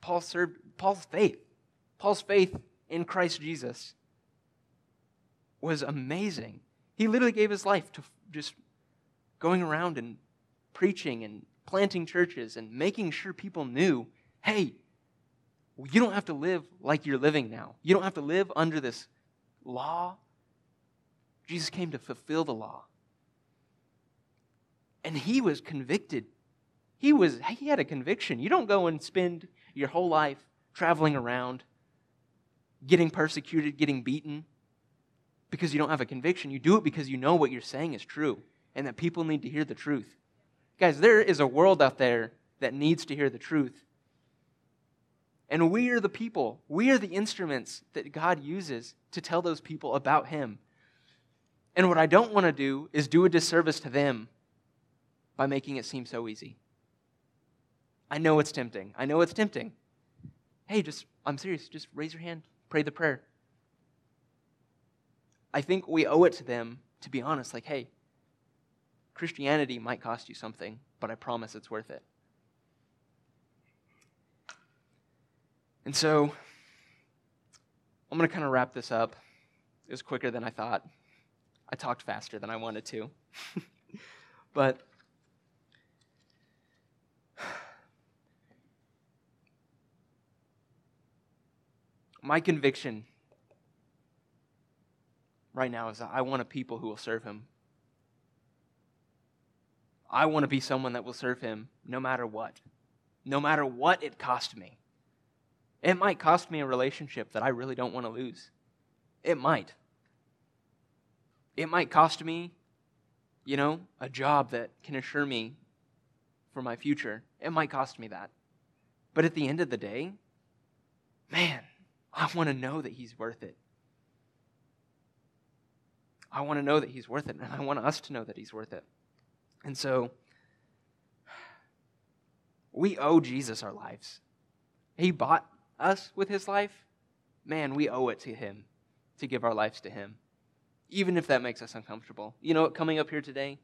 [0.01, 1.39] Paul served Paul's faith.
[1.97, 2.57] Paul's faith
[2.93, 3.93] in Christ Jesus
[5.61, 6.59] was amazing.
[6.95, 8.53] He literally gave his life to just
[9.39, 10.17] going around and
[10.73, 14.07] preaching and planting churches and making sure people knew
[14.41, 14.73] hey,
[15.77, 17.75] you don't have to live like you're living now.
[17.81, 19.07] You don't have to live under this
[19.63, 20.17] law.
[21.47, 22.83] Jesus came to fulfill the law.
[25.05, 26.25] And he was convicted
[27.03, 28.39] he was he had a conviction.
[28.39, 30.37] You don't go and spend your whole life
[30.73, 31.65] traveling around,
[32.85, 34.45] getting persecuted, getting beaten
[35.49, 36.51] because you don't have a conviction.
[36.51, 38.41] You do it because you know what you're saying is true
[38.75, 40.15] and that people need to hear the truth.
[40.79, 43.83] Guys, there is a world out there that needs to hear the truth.
[45.49, 49.61] And we are the people, we are the instruments that God uses to tell those
[49.61, 50.57] people about Him.
[51.75, 54.29] And what I don't want to do is do a disservice to them
[55.35, 56.57] by making it seem so easy.
[58.09, 58.93] I know it's tempting.
[58.97, 59.73] I know it's tempting.
[60.67, 61.67] Hey, just, I'm serious.
[61.67, 62.43] Just raise your hand,
[62.73, 63.21] pray the prayer.
[65.53, 67.87] I think we owe it to them to be honest, like, hey,
[69.13, 72.01] Christianity might cost you something, but I promise it's worth it.
[75.85, 76.31] And so,
[78.11, 79.15] I'm going to kind of wrap this up.
[79.87, 80.83] It was quicker than I thought.
[81.69, 83.11] I talked faster than I wanted to.
[84.55, 84.79] but
[92.23, 93.03] my conviction
[95.53, 97.43] right now is that I want a people who will serve him.
[100.09, 102.61] I want to be someone that will serve him no matter what,
[103.25, 104.77] no matter what it cost me.
[105.81, 108.51] It might cost me a relationship that I really don't want to lose.
[109.23, 109.73] It might.
[111.57, 112.51] It might cost me,
[113.43, 115.55] you know, a job that can assure me
[116.53, 117.23] for my future.
[117.41, 118.29] It might cost me that.
[119.13, 120.13] But at the end of the day,
[121.29, 121.61] man,
[122.15, 123.57] I want to know that He's worth it.
[126.31, 128.37] I want to know that He's worth it, and I want us to know that
[128.37, 128.83] He's worth it.
[129.63, 130.11] And so,
[132.71, 134.19] we owe Jesus our lives.
[134.97, 135.45] He bought
[135.79, 136.85] us with His life.
[137.45, 138.65] Man, we owe it to Him
[139.19, 140.15] to give our lives to Him,
[140.89, 142.35] even if that makes us uncomfortable.
[142.41, 142.75] You know what?
[142.75, 143.59] Coming up here today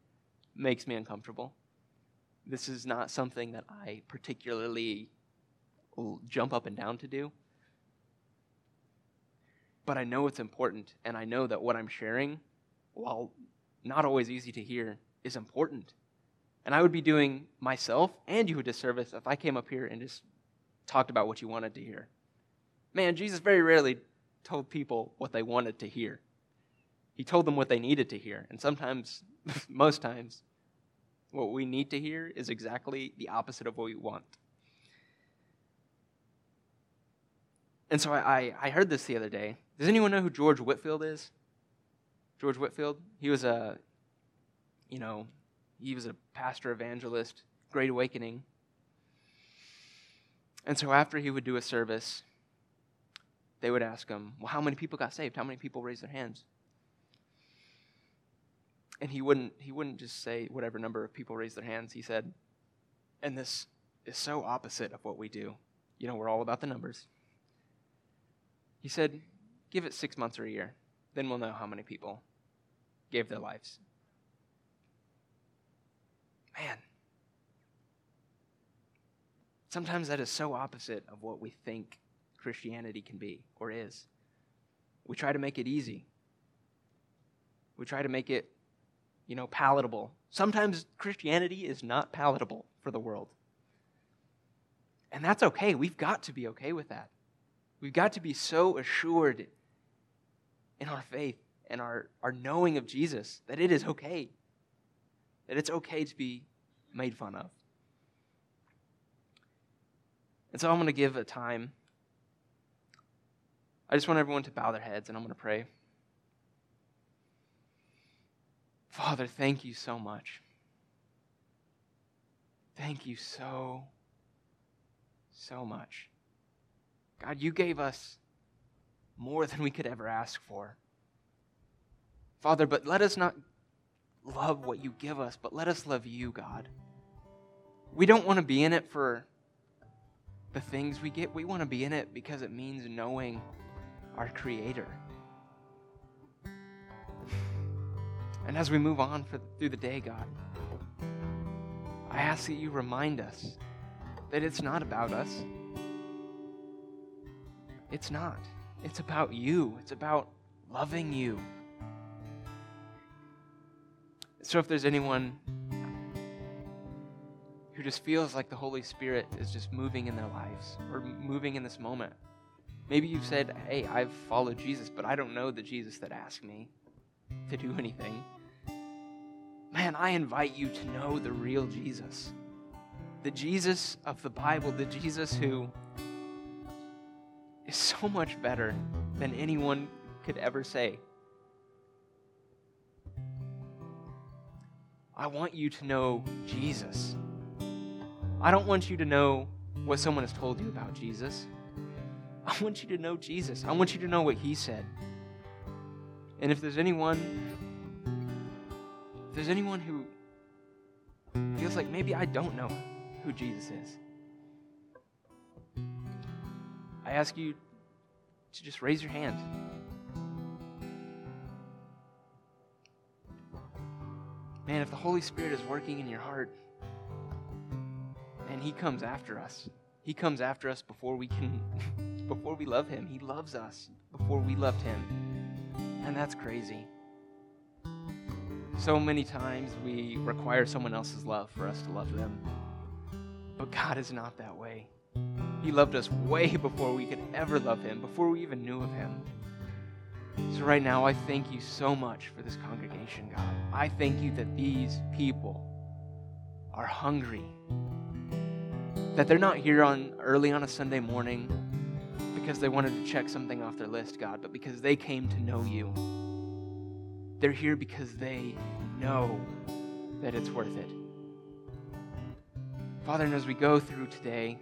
[0.56, 1.54] makes me uncomfortable.
[2.46, 5.10] This is not something that I particularly
[6.28, 7.32] jump up and down to do.
[9.90, 12.40] But I know it's important, and I know that what I'm sharing,
[12.94, 13.32] while
[13.84, 15.94] not always easy to hear, is important.
[16.64, 19.88] And I would be doing myself and you a disservice if I came up here
[19.88, 20.22] and just
[20.86, 22.08] talked about what you wanted to hear.
[22.94, 23.98] Man, Jesus very rarely
[24.44, 26.20] told people what they wanted to hear.
[27.16, 28.46] He told them what they needed to hear.
[28.52, 29.24] And sometimes,
[29.68, 30.44] most times,
[31.32, 34.24] what we need to hear is exactly the opposite of what we want.
[37.90, 39.58] And so I, I heard this the other day.
[39.80, 41.32] Does anyone know who George Whitefield is?
[42.40, 42.98] George Whitefield?
[43.20, 43.78] He was a,
[44.90, 45.26] you know,
[45.82, 48.44] he was a pastor evangelist, Great Awakening.
[50.66, 52.24] And so after he would do a service,
[53.62, 55.36] they would ask him, Well, how many people got saved?
[55.36, 56.44] How many people raised their hands?
[59.02, 61.94] And he wouldn't he wouldn't just say whatever number of people raised their hands.
[61.94, 62.34] He said,
[63.22, 63.68] and this
[64.06, 65.56] is so opposite of what we do.
[66.00, 67.06] You know, we're all about the numbers.
[68.82, 69.22] He said,
[69.72, 70.74] Give it six months or a year.
[71.14, 72.24] Then we'll know how many people
[73.12, 73.80] gave their lives.
[76.58, 76.78] Man.
[79.70, 82.00] Sometimes that is so opposite of what we think
[82.38, 84.06] Christianity can be or is.
[85.06, 86.06] We try to make it easy.
[87.78, 88.50] We try to make it,
[89.28, 90.12] you know, palatable.
[90.32, 93.30] Sometimes Christianity is not palatable for the world.
[95.12, 95.76] And that's okay.
[95.76, 97.10] We've got to be okay with that.
[97.80, 99.48] We've got to be so assured
[100.80, 101.36] in our faith
[101.70, 104.30] and our, our knowing of Jesus that it is okay.
[105.48, 106.44] That it's okay to be
[106.94, 107.50] made fun of.
[110.52, 111.72] And so I'm going to give a time.
[113.90, 115.66] I just want everyone to bow their heads and I'm going to pray.
[118.90, 120.42] Father, thank you so much.
[122.76, 123.84] Thank you so,
[125.32, 126.10] so much.
[127.24, 128.18] God, you gave us
[129.20, 130.76] more than we could ever ask for.
[132.40, 133.36] Father, but let us not
[134.24, 136.70] love what you give us, but let us love you, God.
[137.94, 139.26] We don't want to be in it for
[140.54, 141.36] the things we get.
[141.36, 143.42] We want to be in it because it means knowing
[144.18, 144.88] our Creator.
[148.48, 150.26] And as we move on for, through the day, God,
[152.10, 153.58] I ask that you remind us
[154.32, 155.44] that it's not about us.
[157.92, 158.40] It's not.
[158.84, 159.78] It's about you.
[159.82, 160.30] It's about
[160.72, 161.40] loving you.
[164.42, 165.38] So if there's anyone
[167.74, 171.56] who just feels like the Holy Spirit is just moving in their lives or moving
[171.56, 172.14] in this moment,
[172.90, 176.44] maybe you've said, Hey, I've followed Jesus, but I don't know the Jesus that asked
[176.44, 176.70] me
[177.50, 178.24] to do anything.
[179.72, 182.32] Man, I invite you to know the real Jesus.
[183.24, 185.70] The Jesus of the Bible, the Jesus who
[187.70, 188.74] is so much better
[189.20, 189.88] than anyone
[190.26, 191.00] could ever say.
[195.16, 197.16] I want you to know Jesus.
[198.42, 199.48] I don't want you to know
[199.86, 201.46] what someone has told you about Jesus.
[202.44, 203.64] I want you to know Jesus.
[203.68, 204.84] I want you to know what he said.
[206.42, 207.20] And if there's anyone
[209.30, 210.06] if there's anyone who
[211.58, 212.70] feels like maybe I don't know
[213.24, 213.98] who Jesus is,
[217.10, 217.56] I ask you
[218.54, 219.36] to just raise your hand.
[224.68, 226.52] Man, if the Holy Spirit is working in your heart,
[228.52, 229.70] and He comes after us.
[230.04, 231.60] He comes after us before we can,
[232.28, 233.08] before we love Him.
[233.08, 235.04] He loves us before we loved Him.
[236.06, 236.86] And that's crazy.
[238.78, 242.40] So many times we require someone else's love for us to love them.
[243.58, 244.86] But God is not that way.
[245.62, 248.92] He loved us way before we could ever love Him, before we even knew of
[248.94, 249.22] Him.
[250.56, 253.54] So, right now, I thank you so much for this congregation, God.
[253.74, 255.66] I thank you that these people
[256.74, 257.44] are hungry,
[259.16, 261.50] that they're not here on early on a Sunday morning
[262.36, 265.42] because they wanted to check something off their list, God, but because they came to
[265.42, 265.94] know you.
[267.40, 268.56] They're here because they
[269.00, 269.40] know
[270.22, 270.90] that it's worth it.
[273.06, 274.58] Father, and as we go through today,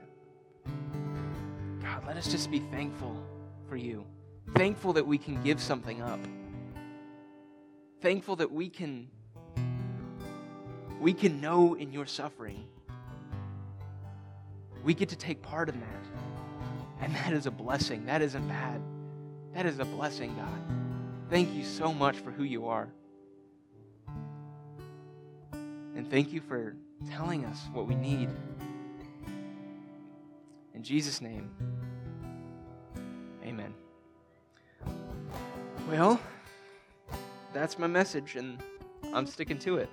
[1.98, 3.16] God, let us just be thankful
[3.68, 4.06] for you.
[4.56, 6.20] Thankful that we can give something up.
[8.02, 9.08] Thankful that we can
[11.00, 12.68] we can know in your suffering.
[14.84, 16.06] We get to take part in that.
[17.02, 18.06] And that is a blessing.
[18.06, 18.80] That isn't bad.
[19.56, 20.62] That is a blessing, God.
[21.32, 22.90] Thank you so much for who you are.
[25.96, 26.76] And thank you for
[27.10, 28.30] telling us what we need.
[30.78, 31.50] In Jesus' name,
[33.44, 33.74] amen.
[35.90, 36.20] Well,
[37.52, 38.62] that's my message, and
[39.12, 39.90] I'm sticking to it.